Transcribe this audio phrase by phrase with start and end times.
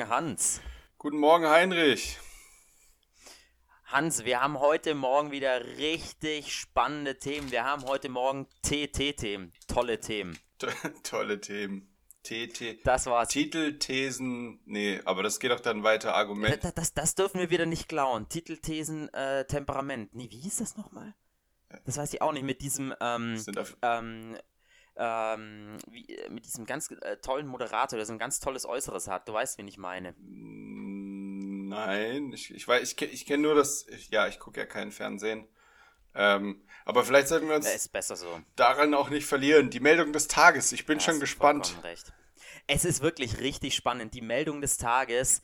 [0.00, 0.62] Morgen, Hans.
[0.96, 2.18] Guten Morgen, Heinrich.
[3.84, 7.50] Hans, wir haben heute Morgen wieder richtig spannende Themen.
[7.50, 9.52] Wir haben heute Morgen TT-Themen.
[9.68, 10.38] Tolle Themen.
[11.02, 11.94] Tolle Themen.
[12.22, 12.78] TT.
[12.82, 13.28] Das war's.
[13.28, 14.62] Titel, Thesen.
[14.64, 16.14] Nee, aber das geht doch dann weiter.
[16.14, 16.64] Argument.
[16.64, 18.26] Das, das, das dürfen wir wieder nicht klauen.
[18.30, 20.14] Titel, Thesen, äh, Temperament.
[20.14, 21.14] Nee, wie hieß das nochmal?
[21.84, 22.44] Das weiß ich auch nicht.
[22.44, 24.38] Mit diesem, ähm, auf, ähm,
[24.96, 29.08] ähm, wie, äh, mit diesem ganz äh, tollen Moderator, der so ein ganz tolles Äußeres
[29.08, 29.28] hat.
[29.28, 30.14] Du weißt, wen ich meine.
[31.68, 33.86] Nein, ich, ich weiß, ich, ich kenne nur das.
[33.88, 35.46] Ich, ja, ich gucke ja kein Fernsehen.
[36.14, 38.40] Ähm, aber vielleicht sollten wir uns Der ist besser so.
[38.56, 39.70] daran auch nicht verlieren.
[39.70, 40.72] Die Meldung des Tages.
[40.72, 41.76] Ich bin Ja, schon gespannt.
[42.66, 44.14] Es ist wirklich richtig spannend.
[44.14, 45.40] Die Meldung des Tages: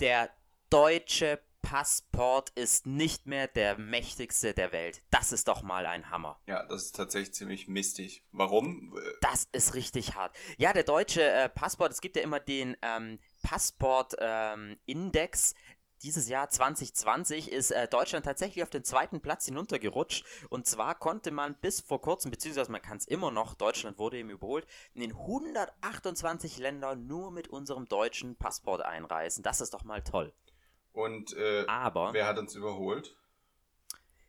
[0.00, 0.30] Der
[0.68, 5.02] deutsche Passport ist nicht mehr der mächtigste der Welt.
[5.10, 6.38] Das ist doch mal ein Hammer.
[6.46, 8.24] Ja, das ist tatsächlich ziemlich mistig.
[8.32, 8.98] Warum?
[9.20, 10.34] Das ist richtig hart.
[10.58, 15.54] Ja, der deutsche äh, Passport, es gibt ja immer den ähm, Passport-Index.
[16.02, 20.24] Dieses Jahr 2020 ist äh, Deutschland tatsächlich auf den zweiten Platz hinuntergerutscht.
[20.48, 24.16] Und zwar konnte man bis vor kurzem, beziehungsweise man kann es immer noch, Deutschland wurde
[24.16, 29.42] eben überholt, in den 128 Ländern nur mit unserem deutschen Passport einreisen.
[29.42, 30.32] Das ist doch mal toll.
[30.92, 32.12] Und äh, Aber.
[32.12, 33.16] wer hat uns überholt?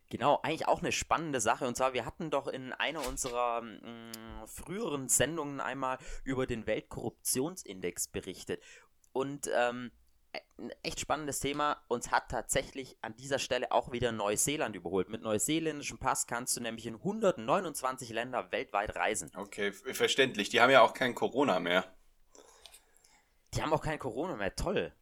[0.09, 1.66] Genau, eigentlich auch eine spannende Sache.
[1.66, 8.09] Und zwar, wir hatten doch in einer unserer mh, früheren Sendungen einmal über den Weltkorruptionsindex
[8.09, 8.62] berichtet.
[9.14, 9.92] Und ähm,
[10.58, 11.82] ein echt spannendes Thema.
[11.88, 15.09] Uns hat tatsächlich an dieser Stelle auch wieder Neuseeland überholt.
[15.09, 19.32] Mit neuseeländischem Pass kannst du nämlich in 129 Länder weltweit reisen.
[19.36, 20.50] Okay, verständlich.
[20.50, 21.86] Die haben ja auch kein Corona mehr.
[23.54, 24.55] Die haben auch kein Corona mehr.
[24.55, 24.93] Toll.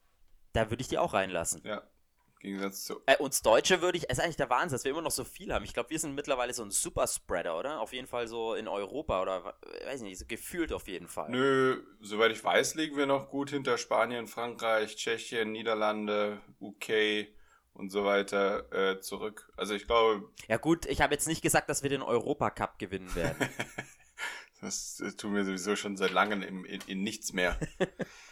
[0.53, 1.61] Da würde ich die auch reinlassen.
[1.63, 3.01] Ja, im Gegensatz zu.
[3.05, 5.23] Äh, uns Deutsche würde ich, es ist eigentlich der Wahnsinn, dass wir immer noch so
[5.23, 5.65] viel haben.
[5.65, 7.81] Ich glaube, wir sind mittlerweile so ein Superspreader, oder?
[7.81, 9.55] Auf jeden Fall so in Europa oder
[9.85, 11.29] weiß nicht, so gefühlt auf jeden Fall.
[11.29, 17.27] Nö, soweit ich weiß, liegen wir noch gut hinter Spanien, Frankreich, Tschechien, Niederlande, UK
[17.73, 19.51] und so weiter äh, zurück.
[19.57, 23.13] Also ich glaube, Ja gut, ich habe jetzt nicht gesagt, dass wir den Europacup gewinnen
[23.15, 23.49] werden.
[24.61, 27.57] das äh, tun wir sowieso schon seit langem in, in, in nichts mehr.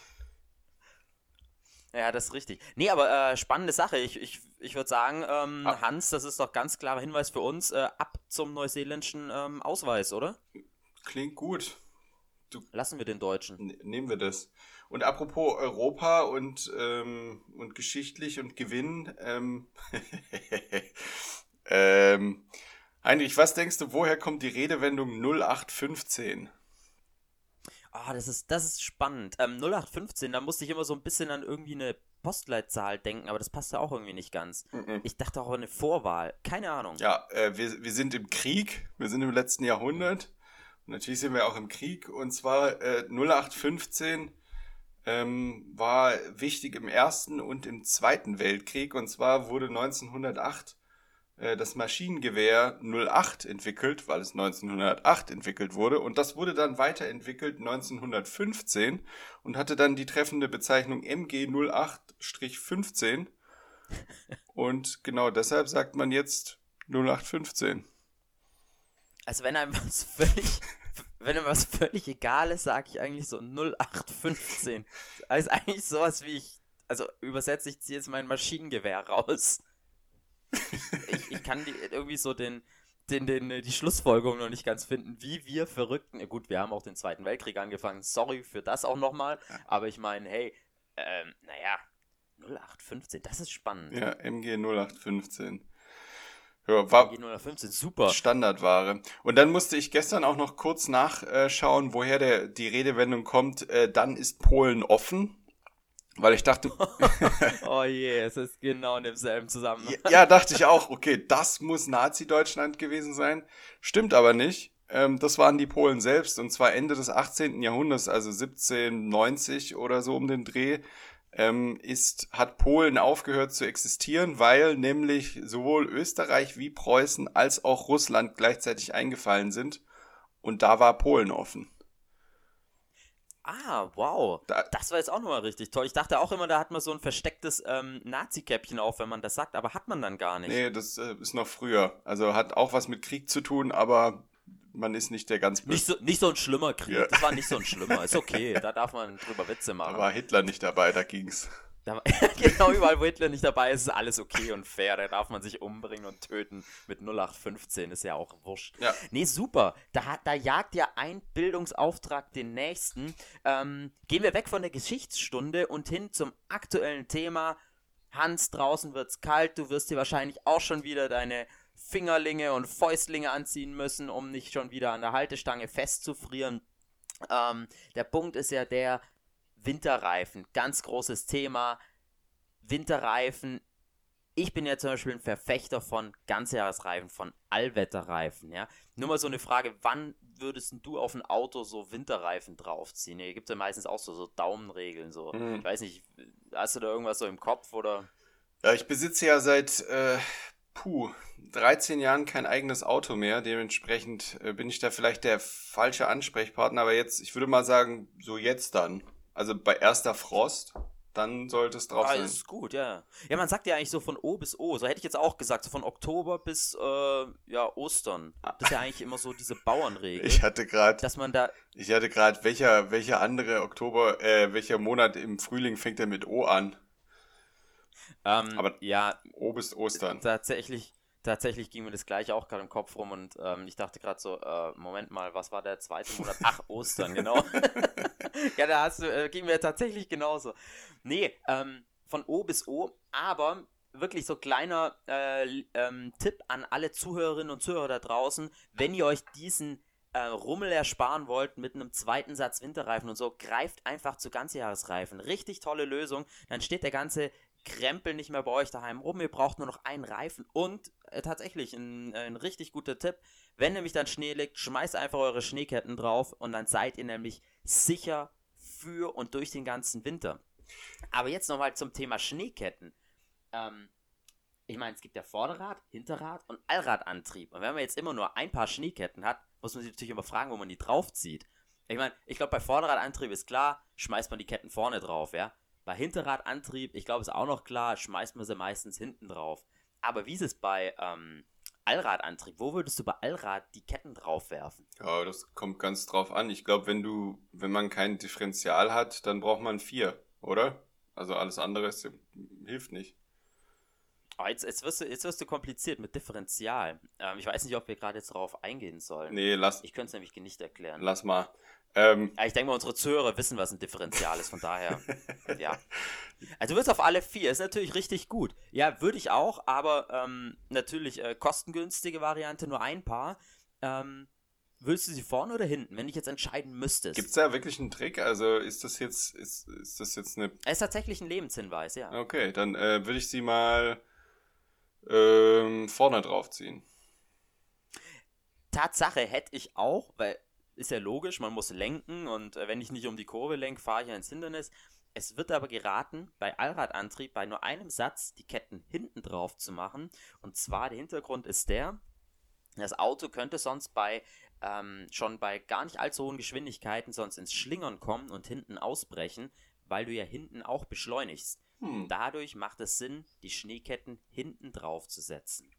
[1.94, 2.60] ja, das ist richtig.
[2.76, 3.98] Nee, aber äh, spannende Sache.
[3.98, 5.82] Ich, ich, ich würde sagen, ähm, Ah.
[5.82, 10.14] Hans, das ist doch ganz klarer Hinweis für uns, äh, ab zum neuseeländischen ähm, Ausweis,
[10.14, 10.38] oder?
[11.06, 11.78] Klingt gut.
[12.72, 13.58] Lassen wir den Deutschen.
[13.60, 14.50] N nehmen wir das.
[14.90, 19.68] Und apropos Europa und, ähm, und geschichtlich und Gewinn, ähm,
[21.66, 22.46] ähm,
[23.04, 26.50] Heinrich, was denkst du, woher kommt die Redewendung 0815?
[28.06, 29.36] Ah, das ist, das ist spannend.
[29.40, 33.40] Ähm, 0815, da musste ich immer so ein bisschen an irgendwie eine Postleitzahl denken, aber
[33.40, 34.66] das passt ja auch irgendwie nicht ganz.
[34.72, 35.02] Mhm.
[35.04, 36.34] Ich dachte auch an eine Vorwahl.
[36.44, 36.98] Keine Ahnung.
[36.98, 40.34] Ja, äh, wir, wir sind im Krieg, wir sind im letzten Jahrhundert.
[40.86, 42.10] Und natürlich sind wir auch im Krieg.
[42.10, 44.32] Und zwar äh, 0815
[45.06, 48.94] ähm, war wichtig im Ersten und im Zweiten Weltkrieg.
[48.94, 50.87] Und zwar wurde 1908 äh,
[51.38, 56.00] das Maschinengewehr 08 entwickelt, weil es 1908 entwickelt wurde.
[56.00, 59.06] Und das wurde dann weiterentwickelt 1915
[59.44, 63.28] und hatte dann die treffende Bezeichnung MG 08-15.
[64.56, 66.58] Und genau deshalb sagt man jetzt
[66.90, 67.86] 0815.
[69.28, 70.60] Also wenn einem was völlig,
[71.20, 74.86] wenn einem was völlig egal ist, sage ich eigentlich so 0815.
[75.30, 79.62] Also eigentlich sowas wie ich, also übersetze ich ziehe jetzt mein Maschinengewehr raus.
[81.08, 82.62] Ich, ich kann die, irgendwie so den,
[83.10, 86.84] den, den, die Schlussfolgerung noch nicht ganz finden, wie wir Verrückten, gut, wir haben auch
[86.84, 90.54] den Zweiten Weltkrieg angefangen, sorry für das auch nochmal, aber ich meine, hey,
[90.98, 91.80] ähm, naja,
[92.42, 93.94] 0815, das ist spannend.
[93.94, 95.66] Ja, MG 0815.
[96.68, 98.10] Ja, war 0815, super.
[98.10, 99.02] Standardware.
[99.24, 103.70] Und dann musste ich gestern auch noch kurz nachschauen, woher der, die Redewendung kommt.
[103.70, 105.38] Äh, dann ist Polen offen.
[106.18, 106.72] Weil ich dachte,
[107.68, 109.96] Oh je, es ist genau in demselben Zusammenhang.
[110.10, 113.44] ja, dachte ich auch, okay, das muss Nazi-Deutschland gewesen sein.
[113.82, 114.74] Stimmt aber nicht.
[114.90, 117.62] Ähm, das waren die Polen selbst und zwar Ende des 18.
[117.62, 120.80] Jahrhunderts, also 1790 oder so um den Dreh,
[121.34, 127.90] ähm, ist, hat Polen aufgehört zu existieren, weil nämlich sowohl Österreich wie Preußen als auch
[127.90, 129.82] Russland gleichzeitig eingefallen sind
[130.42, 131.70] und da war Polen offen.
[133.48, 134.42] Ah, wow.
[134.48, 135.86] Da- das war jetzt auch nochmal richtig toll.
[135.86, 139.22] Ich dachte auch immer, da hat man so ein verstecktes ähm, Nazi-Käppchen auf, wenn man
[139.22, 140.50] das sagt, aber hat man dann gar nicht.
[140.50, 142.00] Nee, das äh, ist noch früher.
[142.04, 144.24] Also hat auch was mit Krieg zu tun, aber
[144.74, 146.96] man ist nicht der ganz Nicht so, nicht so ein schlimmer Krieg.
[146.96, 147.08] Ja.
[147.08, 148.04] Das war nicht so ein schlimmer.
[148.04, 149.98] Ist okay, da darf man drüber Witze Da machen.
[149.98, 151.50] war Hitler nicht dabei, da ging's.
[151.88, 152.02] Da,
[152.38, 154.98] genau, überall, wo Hitler nicht dabei ist, ist alles okay und fair.
[154.98, 158.76] Da darf man sich umbringen und töten mit 0815, ist ja auch wurscht.
[158.80, 158.94] Ja.
[159.12, 159.74] Nee, super.
[159.94, 163.16] Da, da jagt ja ein Bildungsauftrag den nächsten.
[163.46, 167.56] Ähm, gehen wir weg von der Geschichtsstunde und hin zum aktuellen Thema.
[168.12, 169.58] Hans, draußen wird's kalt.
[169.58, 174.52] Du wirst dir wahrscheinlich auch schon wieder deine Fingerlinge und Fäustlinge anziehen müssen, um nicht
[174.52, 176.60] schon wieder an der Haltestange festzufrieren.
[177.30, 179.00] Ähm, der Punkt ist ja der,
[179.58, 181.80] Winterreifen, ganz großes Thema.
[182.62, 183.62] Winterreifen.
[184.36, 188.68] Ich bin ja zum Beispiel ein Verfechter von Ganzjahresreifen, von Allwetterreifen, ja.
[188.96, 193.20] Nur mal so eine Frage, wann würdest du auf ein Auto so Winterreifen draufziehen?
[193.20, 195.34] Hier gibt es ja meistens auch so, so Daumenregeln, so.
[195.34, 195.56] Mhm.
[195.56, 196.04] Ich weiß nicht,
[196.54, 198.08] hast du da irgendwas so im Kopf oder?
[198.64, 200.18] Ja, ich besitze ja seit, äh,
[200.74, 201.10] puh,
[201.52, 203.42] 13 Jahren kein eigenes Auto mehr.
[203.42, 206.82] Dementsprechend äh, bin ich da vielleicht der falsche Ansprechpartner.
[206.82, 209.04] Aber jetzt, ich würde mal sagen, so jetzt dann.
[209.38, 210.74] Also bei erster Frost,
[211.14, 212.26] dann sollte es drauf ah, sein.
[212.26, 213.04] ist gut, ja.
[213.30, 214.80] Ja, man sagt ja eigentlich so von O bis O.
[214.80, 218.34] So hätte ich jetzt auch gesagt, so von Oktober bis äh, ja, Ostern.
[218.42, 220.26] Das ist ja eigentlich immer so diese Bauernregel.
[220.26, 221.00] Ich hatte gerade.
[221.00, 221.52] Dass man da.
[221.76, 226.26] Ich hatte gerade, welcher, welcher andere Oktober, äh, welcher Monat im Frühling fängt der mit
[226.26, 226.76] O an?
[228.26, 229.20] Ähm, Aber ja.
[229.34, 230.20] O bis Ostern.
[230.20, 234.00] Tatsächlich tatsächlich ging mir das gleiche auch gerade im Kopf rum und ähm, ich dachte
[234.00, 236.38] gerade so, äh, Moment mal, was war der zweite Monat?
[236.44, 237.36] Ach, Ostern, genau.
[238.58, 240.54] ja, da hast du, äh, ging mir tatsächlich genauso.
[241.04, 246.92] Nee, ähm, von O bis O, aber wirklich so kleiner äh, ähm, Tipp an alle
[246.92, 249.84] Zuhörerinnen und Zuhörer da draußen, wenn ihr euch diesen
[250.18, 255.20] äh, Rummel ersparen wollt mit einem zweiten Satz Winterreifen und so, greift einfach zu Ganzjahresreifen.
[255.20, 256.26] Richtig tolle Lösung.
[256.50, 257.32] Dann steht der ganze
[257.66, 259.22] Krempel nicht mehr bei euch daheim rum.
[259.22, 263.18] Ihr braucht nur noch einen Reifen und äh, tatsächlich ein, ein, richtig guter Tipp.
[263.58, 267.42] Wenn nämlich dann Schnee liegt, schmeißt einfach eure Schneeketten drauf und dann seid ihr nämlich
[267.64, 270.40] sicher für und durch den ganzen Winter.
[271.12, 272.94] Aber jetzt nochmal zum Thema Schneeketten.
[273.52, 273.90] Ähm,
[274.66, 277.54] ich meine, es gibt ja Vorderrad, Hinterrad und Allradantrieb.
[277.54, 280.24] Und wenn man jetzt immer nur ein paar Schneeketten hat, muss man sich natürlich immer
[280.24, 281.48] fragen, wo man die draufzieht.
[281.88, 285.54] Ich meine, ich glaube, bei Vorderradantrieb ist klar, schmeißt man die Ketten vorne drauf, ja.
[285.86, 289.66] Bei Hinterradantrieb, ich glaube, ist auch noch klar, schmeißt man sie meistens hinten drauf.
[290.02, 291.46] Aber wie ist es bei ähm,
[291.86, 292.60] Allradantrieb?
[292.60, 294.86] Wo würdest du bei Allrad die Ketten drauf werfen?
[295.00, 296.50] Ja, das kommt ganz drauf an.
[296.50, 300.84] Ich glaube, wenn du, wenn man kein Differential hat, dann braucht man vier, oder?
[301.16, 302.10] Also alles andere ist,
[302.66, 303.16] hilft nicht.
[304.40, 307.00] Oh, jetzt, jetzt, wirst du, jetzt wirst du kompliziert mit Differential.
[307.20, 309.34] Ähm, ich weiß nicht, ob wir gerade jetzt darauf eingehen sollen.
[309.34, 309.84] Nee, lass.
[309.84, 311.02] Ich könnte es nämlich nicht erklären.
[311.02, 311.50] Lass mal.
[311.96, 315.00] Ähm, ja, ich denke mal, unsere Zuhörer wissen, was ein Differential ist, von daher,
[315.58, 315.80] ja.
[316.60, 318.54] Also du wirst auf alle vier, ist natürlich richtig gut.
[318.72, 323.40] Ja, würde ich auch, aber ähm, natürlich äh, kostengünstige Variante, nur ein paar.
[323.82, 324.28] Ähm,
[324.80, 327.16] Willst du sie vorne oder hinten, wenn ich jetzt entscheiden müsstest?
[327.16, 328.20] Gibt es da wirklich einen Trick?
[328.20, 330.52] Also ist das jetzt, ist, ist das jetzt eine.
[330.66, 332.12] Es ist tatsächlich ein Lebenshinweis, ja.
[332.12, 334.00] Okay, dann äh, würde ich sie mal
[335.10, 336.84] ähm, vorne draufziehen.
[338.72, 340.38] Tatsache hätte ich auch, weil
[340.76, 343.82] ist ja logisch, man muss lenken und äh, wenn ich nicht um die Kurve lenke,
[343.82, 344.70] fahre ich ja ins Hindernis.
[345.16, 349.72] Es wird aber geraten, bei Allradantrieb bei nur einem Satz die Ketten hinten drauf zu
[349.72, 350.12] machen.
[350.42, 352.00] Und zwar der Hintergrund ist der,
[352.76, 354.22] das Auto könnte sonst bei
[354.62, 359.52] ähm, schon bei gar nicht allzu hohen Geschwindigkeiten sonst ins Schlingern kommen und hinten ausbrechen,
[359.86, 361.60] weil du ja hinten auch beschleunigst.
[361.80, 362.08] Hm.
[362.08, 365.70] Dadurch macht es Sinn, die Schneeketten hinten drauf zu setzen.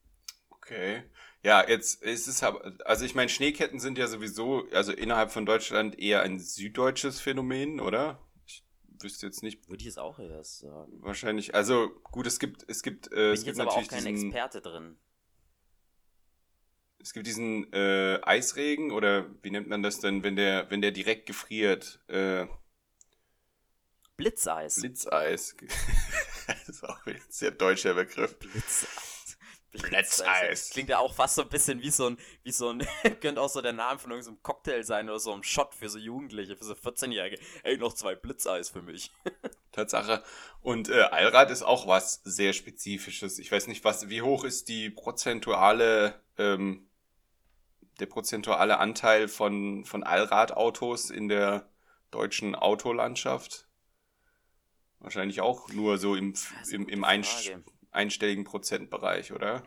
[0.50, 1.02] Okay.
[1.42, 5.46] Ja, jetzt ist es aber, also ich meine, Schneeketten sind ja sowieso, also innerhalb von
[5.46, 8.20] Deutschland eher ein süddeutsches Phänomen, oder?
[8.46, 8.64] Ich
[9.00, 9.68] wüsste jetzt nicht.
[9.68, 10.92] Würde ich es auch erst sagen.
[11.00, 14.14] Wahrscheinlich, also gut, es gibt, es gibt, äh, es gibt jetzt natürlich aber auch kein
[14.14, 14.98] diesen, Experte drin.
[17.00, 20.90] Es gibt diesen äh, Eisregen oder wie nennt man das denn, wenn der, wenn der
[20.90, 22.00] direkt gefriert?
[22.08, 22.46] Äh,
[24.18, 24.80] Blitzeis.
[24.80, 25.56] Blitzeis.
[26.48, 28.36] das ist auch ein sehr deutscher Begriff.
[28.38, 29.38] Blitzeis.
[29.70, 30.70] Blitzeis.
[30.70, 32.84] Klingt ja auch fast so ein bisschen wie so ein, wie so ein,
[33.20, 35.98] könnte auch so der Name von irgendeinem Cocktail sein oder so ein Shot für so
[35.98, 37.38] Jugendliche, für so 14-Jährige.
[37.62, 39.12] Ey, noch zwei Blitzeis für mich.
[39.72, 40.24] Tatsache.
[40.62, 43.38] Und äh, Allrad ist auch was sehr Spezifisches.
[43.38, 46.88] Ich weiß nicht, was, wie hoch ist die prozentuale, ähm,
[48.00, 51.68] der prozentuale Anteil von, von Allradautos in der
[52.10, 53.67] deutschen Autolandschaft?
[55.00, 56.34] Wahrscheinlich auch nur so im,
[56.70, 57.52] im, im Einst
[57.90, 59.62] einstelligen Prozentbereich, oder?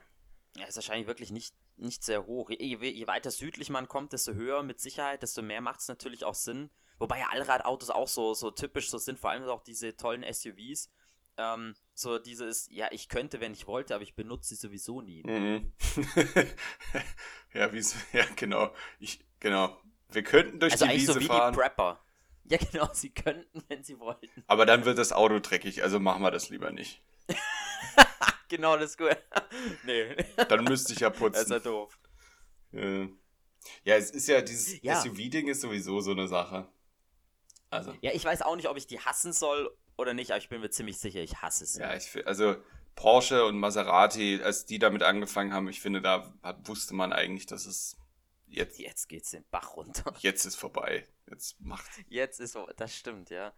[0.57, 2.49] Ja, ist wahrscheinlich wirklich nicht, nicht sehr hoch.
[2.49, 6.23] Je, je weiter südlich man kommt, desto höher mit Sicherheit, desto mehr macht es natürlich
[6.23, 6.69] auch Sinn.
[6.99, 10.91] Wobei ja Allradautos auch so, so typisch so sind, vor allem auch diese tollen SUVs.
[11.37, 15.23] Ähm, so dieses, ja, ich könnte, wenn ich wollte, aber ich benutze sie sowieso nie.
[15.23, 15.73] Mhm.
[17.53, 17.83] ja, wie
[18.13, 18.73] ja, genau.
[18.99, 19.81] Ich, genau.
[20.09, 21.53] Wir könnten durch also die Wiese so wie fahren.
[21.53, 22.03] Die Prepper.
[22.45, 24.43] Ja, genau, sie könnten, wenn sie wollten.
[24.47, 27.01] Aber dann wird das Auto dreckig, also machen wir das lieber nicht.
[28.49, 29.17] genau, das ist gut.
[29.85, 30.15] nee.
[30.49, 31.33] Dann müsste ich ja putzen.
[31.33, 31.97] Das ist ja doof.
[32.73, 33.07] Äh,
[33.83, 34.99] ja, es ist ja, dieses ja.
[35.01, 36.67] SUV-Ding ist sowieso so eine Sache.
[37.69, 37.95] Also.
[38.01, 40.61] Ja, ich weiß auch nicht, ob ich die hassen soll oder nicht, aber ich bin
[40.61, 41.77] mir ziemlich sicher, ich hasse es.
[41.77, 42.55] Ja, ich also
[42.95, 46.33] Porsche und Maserati, als die damit angefangen haben, ich finde, da
[46.65, 47.97] wusste man eigentlich, dass es
[48.47, 48.79] jetzt.
[48.79, 50.13] Jetzt geht's den Bach runter.
[50.19, 51.07] Jetzt ist vorbei.
[51.31, 51.89] Jetzt macht.
[52.09, 53.53] Jetzt ist das stimmt, ja.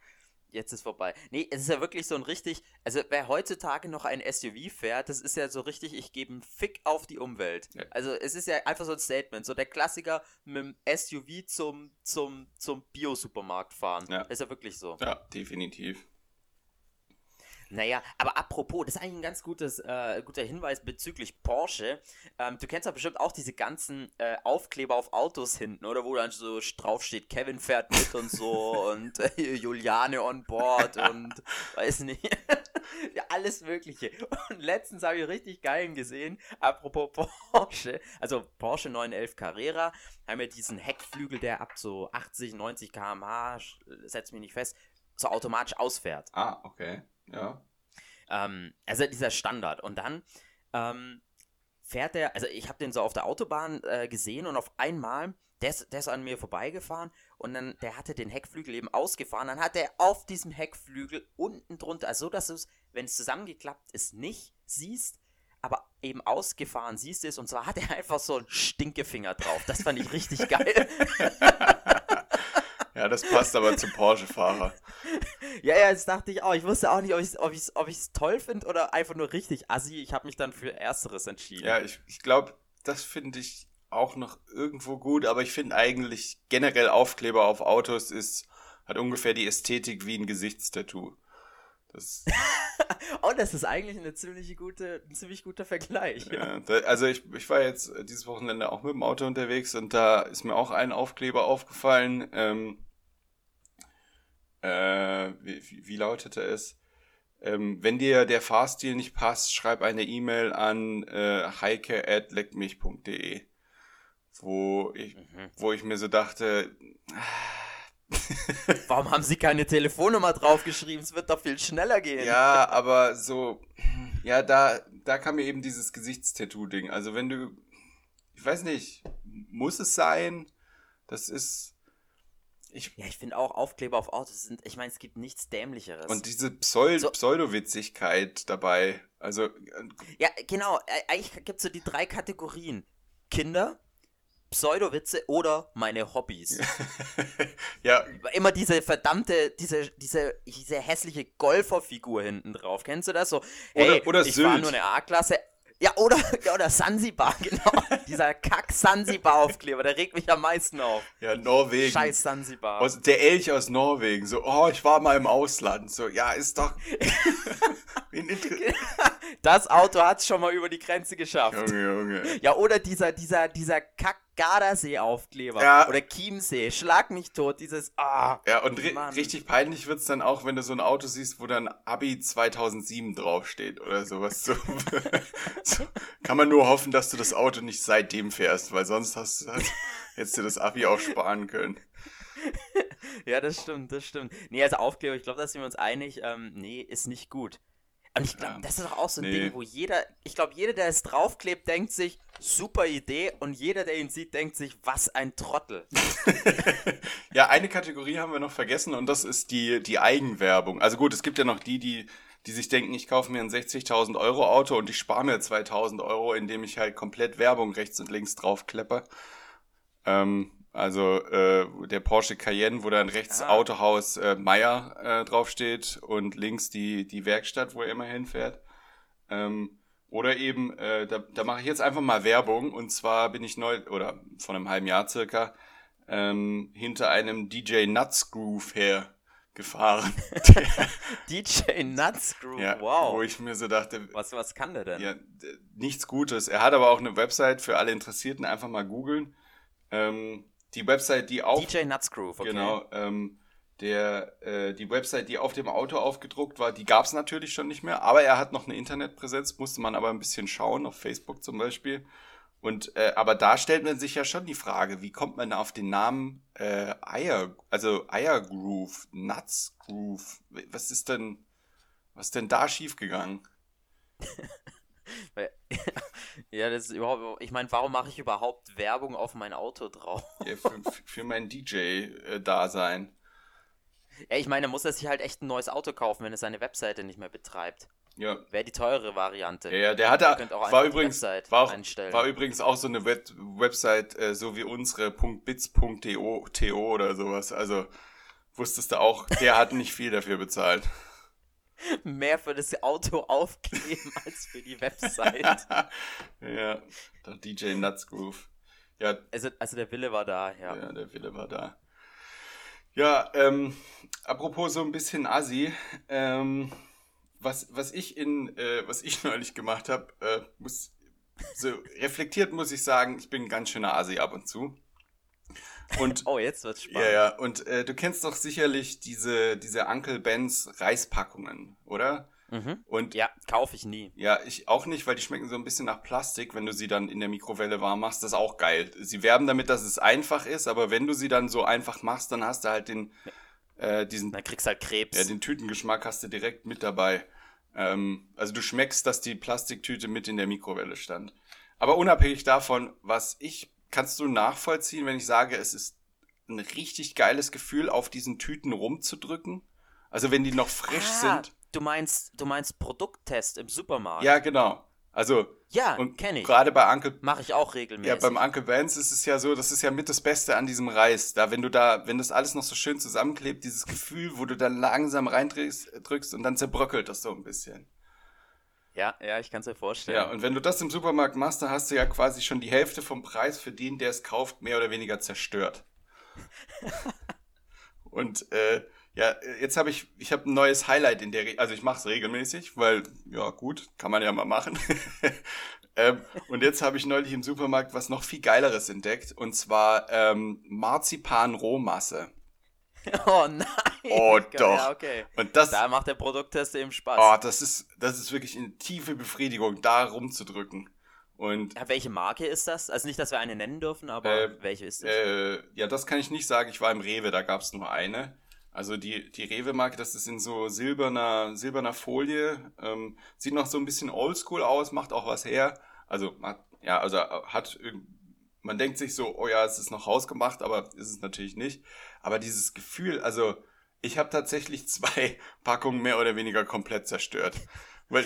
[0.53, 1.15] Jetzt ist vorbei.
[1.31, 5.09] Nee, es ist ja wirklich so ein richtig, also wer heutzutage noch ein SUV fährt,
[5.09, 7.69] das ist ja so richtig, ich gebe einen Fick auf die Umwelt.
[7.73, 7.85] Ja.
[7.89, 11.91] Also es ist ja einfach so ein Statement, so der Klassiker mit dem SUV zum,
[12.03, 14.05] zum, zum Bio-Supermarkt fahren.
[14.09, 14.21] Ja.
[14.23, 14.95] ist ja wirklich so.
[15.01, 16.07] Ja, definitiv.
[17.73, 21.99] Naja, aber apropos, das ist eigentlich ein ganz gutes, äh, guter Hinweis bezüglich Porsche.
[22.37, 26.05] Ähm, du kennst ja bestimmt auch diese ganzen äh, Aufkleber auf Autos hinten, oder?
[26.05, 31.33] Wo dann so draufsteht, Kevin fährt mit und so und äh, Juliane on board und
[31.75, 32.23] weiß nicht.
[33.15, 34.11] ja, alles Mögliche.
[34.49, 37.09] Und letztens habe ich richtig geilen gesehen, apropos
[37.51, 39.91] Porsche, also Porsche 911 Carrera,
[40.27, 43.57] haben wir diesen Heckflügel, der ab so 80, 90 km/h,
[44.05, 44.75] setzt mich nicht fest,
[45.15, 46.29] so automatisch ausfährt.
[46.33, 47.01] Ah, okay.
[47.27, 47.61] Ja.
[48.29, 49.81] Ähm, also dieser Standard.
[49.81, 50.23] Und dann
[50.73, 51.21] ähm,
[51.81, 55.33] fährt er, also ich habe den so auf der Autobahn äh, gesehen und auf einmal,
[55.61, 59.47] der ist, der ist an mir vorbeigefahren und dann, der hatte den Heckflügel eben ausgefahren.
[59.47, 63.15] Dann hat er auf diesem Heckflügel unten drunter, also so, dass du es, wenn es
[63.15, 65.19] zusammengeklappt ist, nicht siehst,
[65.61, 69.63] aber eben ausgefahren siehst du es und zwar hat er einfach so einen Stinkefinger drauf.
[69.67, 70.89] Das fand ich richtig geil.
[72.95, 74.73] Ja, das passt aber zum Porsche-Fahrer.
[75.61, 76.53] Ja, ja, das dachte ich auch.
[76.53, 79.15] Ich wusste auch nicht, ob ich es ob ich's, ob ich's toll finde oder einfach
[79.15, 80.01] nur richtig assi.
[80.01, 81.65] Ich habe mich dann für Ersteres entschieden.
[81.65, 86.37] Ja, ich, ich glaube, das finde ich auch noch irgendwo gut, aber ich finde eigentlich
[86.49, 88.47] generell Aufkleber auf Autos ist,
[88.85, 91.15] hat ungefähr die Ästhetik wie ein Gesichtstattoo.
[91.93, 92.25] Das
[93.21, 96.25] oh, das ist eigentlich eine ziemlich gute, ein ziemlich guter Vergleich.
[96.31, 96.59] Ja.
[96.59, 100.21] Da, also ich, ich war jetzt dieses Wochenende auch mit dem Auto unterwegs und da
[100.21, 102.27] ist mir auch ein Aufkleber aufgefallen.
[102.33, 102.79] Ähm,
[104.63, 106.79] äh, wie, wie lautete es?
[107.41, 113.41] Ähm, wenn dir der Fahrstil nicht passt, schreib eine E-Mail an äh, heike.leckmich.de
[114.41, 115.49] wo ich, mhm.
[115.57, 116.75] wo ich mir so dachte,
[118.87, 121.03] Warum haben sie keine Telefonnummer draufgeschrieben?
[121.03, 122.25] Es wird doch viel schneller gehen.
[122.25, 123.61] Ja, aber so,
[124.23, 126.91] ja, da, da kam mir eben dieses Gesichtstattoo-Ding.
[126.91, 127.51] Also wenn du,
[128.35, 130.45] ich weiß nicht, muss es sein?
[131.07, 131.72] Das ist,
[132.73, 136.07] ich, ja, ich finde auch Aufkleber auf Autos sind, ich meine, es gibt nichts Dämlicheres.
[136.07, 139.45] Und diese Pseud so, Pseudowitzigkeit dabei, also.
[139.45, 139.51] Äh,
[140.19, 142.85] ja, genau, eigentlich gibt es so die drei Kategorien.
[143.29, 143.79] Kinder,
[144.51, 146.59] Pseudowitze oder meine Hobbys.
[147.83, 148.05] ja.
[148.33, 152.83] Immer diese verdammte, diese, diese, diese hässliche Golferfigur hinten drauf.
[152.83, 153.41] Kennst du das so?
[153.73, 155.39] Hey, oder, oder ich war nur eine A-Klasse,
[155.83, 157.99] ja, oder, ja, oder Sansibar, genau.
[158.07, 161.03] Dieser Kack-Sansibar-Aufkleber, der regt mich am meisten auf.
[161.19, 161.91] Ja, Norwegen.
[161.91, 162.79] Scheiß Sansibar.
[162.79, 164.25] Aus, der Elch aus Norwegen.
[164.25, 165.91] So, oh, ich war mal im Ausland.
[165.91, 166.71] So, ja, ist doch.
[169.41, 171.69] das Auto hat's schon mal über die Grenze geschafft.
[171.69, 172.39] Junge, Junge.
[172.41, 175.61] Ja, oder dieser, dieser, dieser Kack Gardasee-Aufkleber.
[175.61, 175.87] Ja.
[175.87, 176.71] Oder Chiemsee.
[176.71, 177.59] Schlag mich tot.
[177.59, 178.39] Dieses, ah.
[178.47, 181.47] Ja, und ri richtig peinlich wird's dann auch, wenn du so ein Auto siehst, wo
[181.47, 184.43] dann Abi 2007 draufsteht oder sowas.
[184.43, 184.55] So,
[185.63, 185.85] so,
[186.23, 189.51] kann man nur hoffen, dass du das Auto nicht seitdem fährst, weil sonst hast du,
[190.15, 191.79] hättest du das Abi auch sparen können.
[193.25, 194.33] ja, das stimmt, das stimmt.
[194.49, 197.59] Nee, also Aufkleber, ich glaube, da sind wir uns einig, ähm, nee, ist nicht gut.
[198.15, 199.39] Und ich glaube, das ist doch auch so ein nee.
[199.39, 203.31] Ding, wo jeder, ich glaube, jeder, der es draufklebt, denkt sich, super Idee.
[203.39, 205.87] Und jeder, der ihn sieht, denkt sich, was ein Trottel.
[207.33, 210.79] ja, eine Kategorie haben wir noch vergessen und das ist die, die Eigenwerbung.
[210.79, 212.05] Also gut, es gibt ja noch die, die,
[212.45, 216.03] die sich denken, ich kaufe mir ein 60.000 Euro Auto und ich spare mir 2.000
[216.03, 219.05] Euro, indem ich halt komplett Werbung rechts und links draufkleppe.
[220.05, 223.49] Ähm, also äh, der Porsche Cayenne, wo dann rechts ah.
[223.49, 228.59] Autohaus äh, Meier äh, draufsteht und links die, die Werkstatt, wo er immer hinfährt.
[229.29, 233.43] Ähm, oder eben, äh, da, da mache ich jetzt einfach mal Werbung und zwar bin
[233.43, 235.53] ich neu, oder von einem halben Jahr circa,
[236.07, 239.13] ähm, hinter einem DJ Nuts Groove her
[239.53, 240.11] gefahren.
[241.29, 243.13] DJ Nuts Groove, ja, wow.
[243.13, 245.01] Wo ich mir so dachte, was, was kann der denn?
[245.01, 245.15] Ja,
[245.75, 246.47] nichts Gutes.
[246.47, 249.35] Er hat aber auch eine Website für alle Interessierten, einfach mal googeln.
[249.91, 251.65] Ähm, die Website, die auf.
[251.65, 252.49] DJ Nuts Groove, okay.
[252.49, 252.85] Genau.
[252.91, 253.39] Ähm,
[253.79, 257.67] der, äh, die Website, die auf dem Auto aufgedruckt war, die gab es natürlich schon
[257.67, 260.95] nicht mehr, aber er hat noch eine Internetpräsenz, musste man aber ein bisschen schauen, auf
[260.95, 262.05] Facebook zum Beispiel.
[262.61, 265.73] Und äh, aber da stellt man sich ja schon die Frage, wie kommt man auf
[265.73, 270.39] den Namen äh, Eier, also Eiergroove, Nuts Groove?
[270.71, 271.43] Was ist denn,
[272.13, 273.45] was ist denn da schiefgegangen?
[276.51, 277.41] ja, das ist überhaupt.
[277.41, 280.23] Ich meine, warum mache ich überhaupt Werbung auf mein Auto drauf?
[280.45, 283.15] Ja, für, für mein DJ-Dasein.
[284.29, 286.61] Ja, ich meine, muss er sich halt echt ein neues Auto kaufen, wenn er seine
[286.61, 287.87] Webseite nicht mehr betreibt.
[288.15, 288.37] Ja.
[288.51, 289.69] Wäre die teurere Variante.
[289.69, 291.73] Ja, ja der hatte, war übrigens, war, auch,
[292.11, 297.51] war übrigens auch so eine Web Website, äh, so wie unsere .bits.to oder sowas.
[297.51, 297.87] Also
[298.53, 300.83] wusstest du auch, der hat nicht viel dafür bezahlt.
[302.03, 305.67] Mehr für das Auto aufkleben als für die Website.
[306.41, 306.81] ja,
[307.25, 308.49] der DJ Nutsgroove.
[308.99, 309.17] Ja.
[309.31, 310.75] Also, also der Wille war da, ja.
[310.75, 311.77] Ja, der Wille war da.
[312.95, 313.75] Ja, ähm,
[314.23, 315.73] apropos so ein bisschen Assi,
[316.09, 316.71] ähm,
[317.39, 320.93] was, was ich in, äh, was ich neulich gemacht habe, äh, muss,
[321.55, 324.75] so reflektiert muss ich sagen, ich bin ein ganz schöner Asi ab und zu.
[325.99, 327.07] Und, oh, jetzt wird's spannend.
[327.07, 332.29] Ja, ja, und äh, du kennst doch sicherlich diese, diese Uncle Ben's Reispackungen, oder?
[332.53, 332.83] Mhm.
[332.85, 334.11] Und ja, kaufe ich nie.
[334.15, 336.87] Ja, ich auch nicht, weil die schmecken so ein bisschen nach Plastik, wenn du sie
[336.87, 338.21] dann in der Mikrowelle warm machst.
[338.21, 338.91] Das ist auch geil.
[338.99, 342.31] Sie werben damit, dass es einfach ist, aber wenn du sie dann so einfach machst,
[342.31, 343.11] dann hast du halt den,
[343.77, 344.31] äh, diesen.
[344.31, 345.17] Dann kriegst du halt Krebs.
[345.17, 347.25] Ja, den Tütengeschmack hast du direkt mit dabei.
[347.75, 351.33] Ähm, also du schmeckst, dass die Plastiktüte mit in der Mikrowelle stand.
[351.79, 355.95] Aber unabhängig davon, was ich, kannst du nachvollziehen, wenn ich sage, es ist
[356.49, 359.61] ein richtig geiles Gefühl, auf diesen Tüten rumzudrücken?
[360.09, 361.55] Also wenn die noch frisch ah, sind.
[361.71, 364.23] Du meinst, du meinst Produkttest im Supermarkt?
[364.23, 364.83] Ja, genau.
[365.11, 366.45] Also, ja, kenne ich.
[366.45, 367.17] Gerade bei Uncle.
[367.21, 368.09] Mache ich auch regelmäßig.
[368.09, 370.65] Ja, beim Uncle Vance ist es ja so, das ist ja mit das Beste an
[370.65, 371.35] diesem Reis.
[371.35, 374.57] Da, wenn du da, wenn das alles noch so schön zusammenklebt, dieses Gefühl, wo du
[374.57, 377.87] dann langsam reindrückst drückst und dann zerbröckelt das so ein bisschen.
[378.95, 380.17] Ja, ja, ich kann es mir vorstellen.
[380.17, 382.69] Ja, und wenn du das im Supermarkt machst, dann hast du ja quasi schon die
[382.69, 385.83] Hälfte vom Preis für den, der es kauft, mehr oder weniger zerstört.
[388.03, 388.83] und äh,
[389.15, 391.99] ja, jetzt habe ich, ich habe ein neues Highlight in der, Re also ich mache
[391.99, 394.77] es regelmäßig, weil, ja gut, kann man ja mal machen.
[395.95, 400.07] ähm, und jetzt habe ich neulich im Supermarkt was noch viel Geileres entdeckt, und zwar
[400.09, 402.31] ähm, Marzipan-Rohmasse.
[403.25, 403.67] Oh nein!
[404.09, 404.77] Oh doch.
[404.77, 405.25] Ja, okay.
[405.35, 407.19] Und das, da macht der Produkttest eben Spaß.
[407.21, 410.89] Oh, das ist, das ist wirklich eine tiefe Befriedigung, da rumzudrücken.
[411.37, 412.89] Und ja, welche Marke ist das?
[412.89, 415.09] Also nicht, dass wir eine nennen dürfen, aber äh, welche ist das?
[415.09, 416.69] Äh, ja, das kann ich nicht sagen.
[416.69, 418.37] Ich war im Rewe, da gab es nur eine.
[418.71, 422.71] Also die, die Rewe-Marke, das ist in so silberner, silberner Folie.
[422.81, 425.79] Ähm, sieht noch so ein bisschen oldschool aus, macht auch was her.
[426.07, 426.35] Also,
[426.81, 427.79] ja, also hat,
[428.61, 431.83] man denkt sich so, oh ja, es ist noch hausgemacht, aber ist es natürlich nicht.
[432.23, 433.55] Aber dieses Gefühl, also
[434.01, 437.55] ich habe tatsächlich zwei Packungen mehr oder weniger komplett zerstört.
[438.09, 438.25] Weil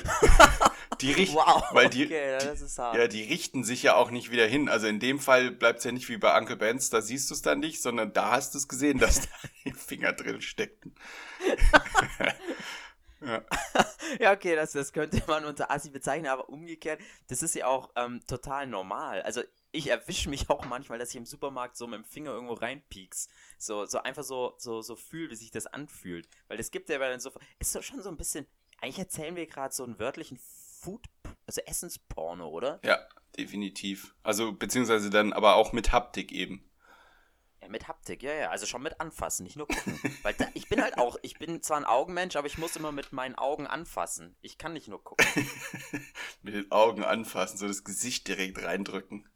[1.01, 4.45] die richten, wow, weil die, okay, die, ja, die richten sich ja auch nicht wieder
[4.45, 4.69] hin.
[4.69, 7.35] Also in dem Fall bleibt es ja nicht wie bei Uncle Benz, da siehst du
[7.35, 9.27] es dann nicht, sondern da hast du es gesehen, dass da
[9.65, 10.95] die Finger drin steckten.
[13.21, 13.45] ja.
[14.19, 17.91] ja, okay, das, das könnte man unter Assi bezeichnen, aber umgekehrt, das ist ja auch
[17.95, 19.21] ähm, total normal.
[19.21, 22.53] Also ich erwische mich auch manchmal, dass ich im Supermarkt so mit dem Finger irgendwo
[22.53, 23.27] reinpieks.
[23.57, 26.27] So, so einfach so, so, so fühle, wie sich das anfühlt.
[26.47, 28.47] Weil das gibt ja dann so, ist doch schon so ein bisschen
[28.81, 31.05] eigentlich erzählen wir gerade so einen wörtlichen Food,
[31.45, 32.79] also Essensporno, oder?
[32.83, 32.99] Ja,
[33.37, 34.15] definitiv.
[34.23, 36.63] Also, beziehungsweise dann aber auch mit Haptik eben.
[37.61, 38.49] Ja, mit Haptik, ja, ja.
[38.49, 39.99] Also schon mit anfassen, nicht nur gucken.
[40.21, 42.91] Weil da, ich bin halt auch, ich bin zwar ein Augenmensch, aber ich muss immer
[42.91, 44.35] mit meinen Augen anfassen.
[44.41, 45.25] Ich kann nicht nur gucken.
[46.43, 49.27] mit den Augen anfassen, so das Gesicht direkt reindrücken.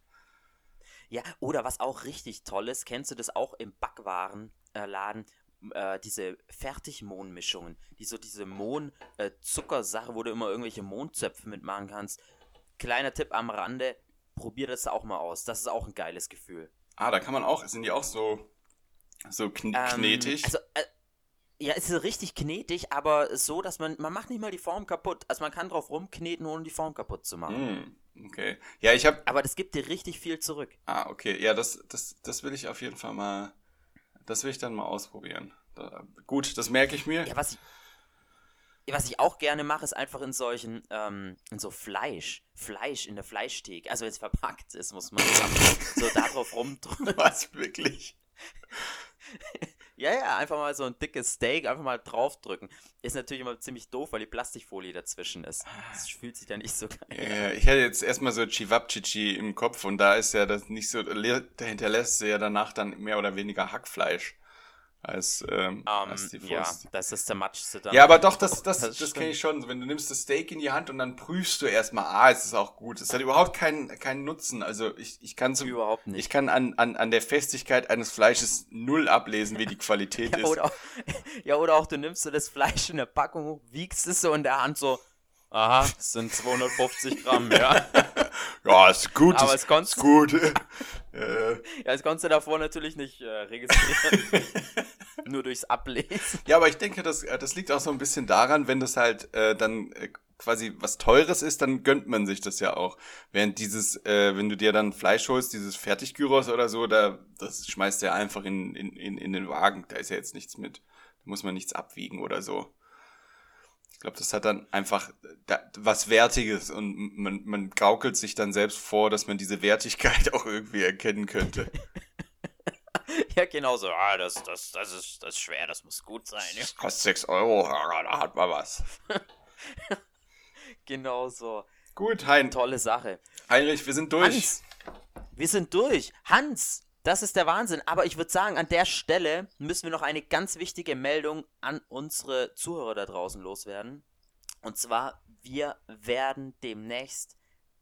[1.11, 5.25] Ja, oder was auch richtig toll ist, kennst du das auch im Backwarenladen,
[5.71, 12.21] äh, diese Fertigmohnmischungen, die so diese Mohn-Zuckersache, äh, wo du immer irgendwelche Mohnzöpfe mitmachen kannst.
[12.79, 13.97] Kleiner Tipp am Rande,
[14.35, 15.43] probier das auch mal aus.
[15.43, 16.71] Das ist auch ein geiles Gefühl.
[16.95, 18.49] Ah, da kann man auch, sind die auch so,
[19.29, 20.45] so kn ähm, knetig?
[20.45, 20.83] Also, äh,
[21.59, 24.87] ja, es ist richtig knetig, aber so, dass man, man macht nicht mal die Form
[24.87, 25.25] kaputt.
[25.27, 27.75] Also man kann drauf rumkneten, ohne die Form kaputt zu machen.
[27.81, 27.95] Mm,
[28.25, 28.57] okay.
[28.79, 29.21] Ja, ich habe.
[29.25, 30.69] Aber das gibt dir richtig viel zurück.
[30.85, 31.41] Ah, okay.
[31.41, 33.53] Ja, das, das, das will ich auf jeden Fall mal
[34.25, 35.53] das will ich dann mal ausprobieren.
[35.75, 37.27] Da, gut, das merke ich mir.
[37.27, 37.57] Ja, was
[38.85, 43.07] ich, was ich auch gerne mache, ist einfach in solchen, ähm, in so Fleisch, Fleisch
[43.07, 45.23] in der Fleischtheke, also wenn es verpackt ist, muss man
[45.95, 47.13] so darauf rumdrücken.
[47.17, 48.17] Was, wirklich?
[50.01, 52.69] ja, ja, einfach mal so ein dickes Steak einfach mal draufdrücken.
[53.03, 55.63] Ist natürlich immer ziemlich doof, weil die Plastikfolie dazwischen ist.
[55.93, 59.53] Das fühlt sich dann nicht so geil ja, Ich hätte jetzt erstmal so Chivapchichi im
[59.53, 63.19] Kopf und da ist ja das nicht so, da hinterlässt sie ja danach dann mehr
[63.19, 64.35] oder weniger Hackfleisch.
[65.03, 66.87] Als, ähm, Um, als die ja, Wurst.
[66.91, 67.35] das ist der
[67.81, 67.93] dann.
[67.93, 69.67] Ja, aber doch, das, das, Das das, kenne ich schon.
[69.67, 72.45] Wenn du nimmst das Steak in die Hand und dann prüfst du erstmal, ah, es
[72.45, 73.01] ist auch gut.
[73.01, 74.61] Es hat überhaupt keinen, keinen Nutzen.
[74.61, 76.19] Also ich, ich kann zum, Überhaupt nicht.
[76.19, 80.43] ich kann an, an, an der Festigkeit eines Fleisches null ablesen, wie die Qualität Ja
[80.43, 80.45] ist.
[80.45, 80.71] oder, auch,
[81.43, 84.33] ja, oder auch du nimmst so das Fleisch in der Packung hoch, wiegst es so
[84.33, 84.99] in der Hand so,
[85.51, 87.85] aha, es sind 250 Gramm, ja.
[88.63, 89.35] Ja, ist gut.
[89.37, 90.33] Aber ist, es konntest- ist gut.
[91.13, 94.43] äh, Ja, das konntest du davor natürlich nicht äh, registrieren.
[95.25, 96.39] Nur durchs Ablesen.
[96.47, 98.97] ja, aber ich denke, das, äh, das liegt auch so ein bisschen daran, wenn das
[98.97, 102.97] halt äh, dann äh, quasi was Teures ist, dann gönnt man sich das ja auch.
[103.31, 107.65] Während dieses, äh, wenn du dir dann Fleisch holst, dieses Fertiggyros oder so, da das
[107.67, 109.85] schmeißt du ja einfach in, in, in, in den Wagen.
[109.89, 110.77] Da ist ja jetzt nichts mit.
[110.77, 110.83] Da
[111.25, 112.73] muss man nichts abwiegen oder so.
[114.01, 115.11] Ich glaube, das hat dann einfach
[115.77, 120.47] was Wertiges und man, man gaukelt sich dann selbst vor, dass man diese Wertigkeit auch
[120.47, 121.71] irgendwie erkennen könnte.
[123.35, 123.89] Ja, genau so.
[123.89, 126.43] Ah, das, das, das, ist, das ist schwer, das muss gut sein.
[126.53, 126.61] Ja.
[126.61, 128.83] Das kostet 6 Euro, da hat man was.
[130.85, 131.65] Genau so.
[131.93, 133.19] Gut, hein, Tolle Sache.
[133.49, 134.33] Heinrich, wir sind durch.
[134.33, 134.63] Hans,
[135.33, 136.13] wir sind durch.
[136.23, 137.81] Hans, das ist der Wahnsinn.
[137.85, 141.81] Aber ich würde sagen, an der Stelle müssen wir noch eine ganz wichtige Meldung an
[141.89, 144.03] unsere Zuhörer da draußen loswerden.
[144.61, 147.35] Und zwar, wir werden demnächst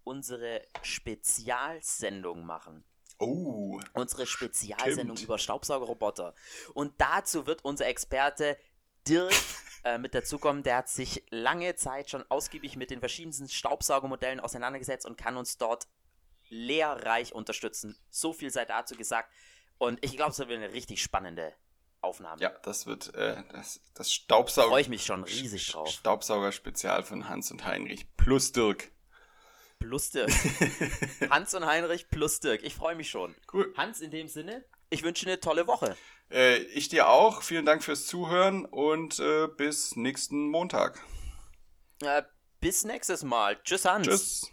[0.04, 2.86] unsere Spezialsendung machen.
[3.20, 5.28] Oh, Unsere Spezialsendung Stimmt.
[5.28, 6.34] über Staubsaugerroboter.
[6.74, 8.58] Und dazu wird unser Experte
[9.08, 9.34] Dirk
[9.84, 10.64] äh, mit dazukommen.
[10.64, 15.58] Der hat sich lange Zeit schon ausgiebig mit den verschiedensten Staubsaugermodellen auseinandergesetzt und kann uns
[15.58, 15.90] dort
[16.50, 17.98] lehrreich unterstützen.
[18.10, 19.32] So viel sei dazu gesagt.
[19.78, 21.54] Und ich glaube, es wird eine richtig spannende
[22.02, 22.42] Aufnahme.
[22.42, 24.70] ja, das wird äh, das, das Staubsauger.
[24.70, 25.90] Freue ich mich schon riesig drauf.
[25.90, 28.92] Staubsauger-Spezial von Hans und Heinrich plus Dirk.
[29.80, 30.30] Plus Dirk.
[31.30, 32.64] Hans und Heinrich plus Dirk.
[32.64, 33.36] Ich freue mich schon.
[33.52, 33.74] Cool.
[33.78, 35.96] Hans, in dem Sinne, ich wünsche eine tolle Woche.
[36.32, 37.42] Äh, ich dir auch.
[37.42, 41.02] Vielen Dank fürs Zuhören und äh, bis nächsten Montag.
[42.02, 42.24] Äh,
[42.60, 43.62] bis nächstes Mal.
[43.64, 44.08] Tschüss, Hans.
[44.08, 44.52] Tschüss.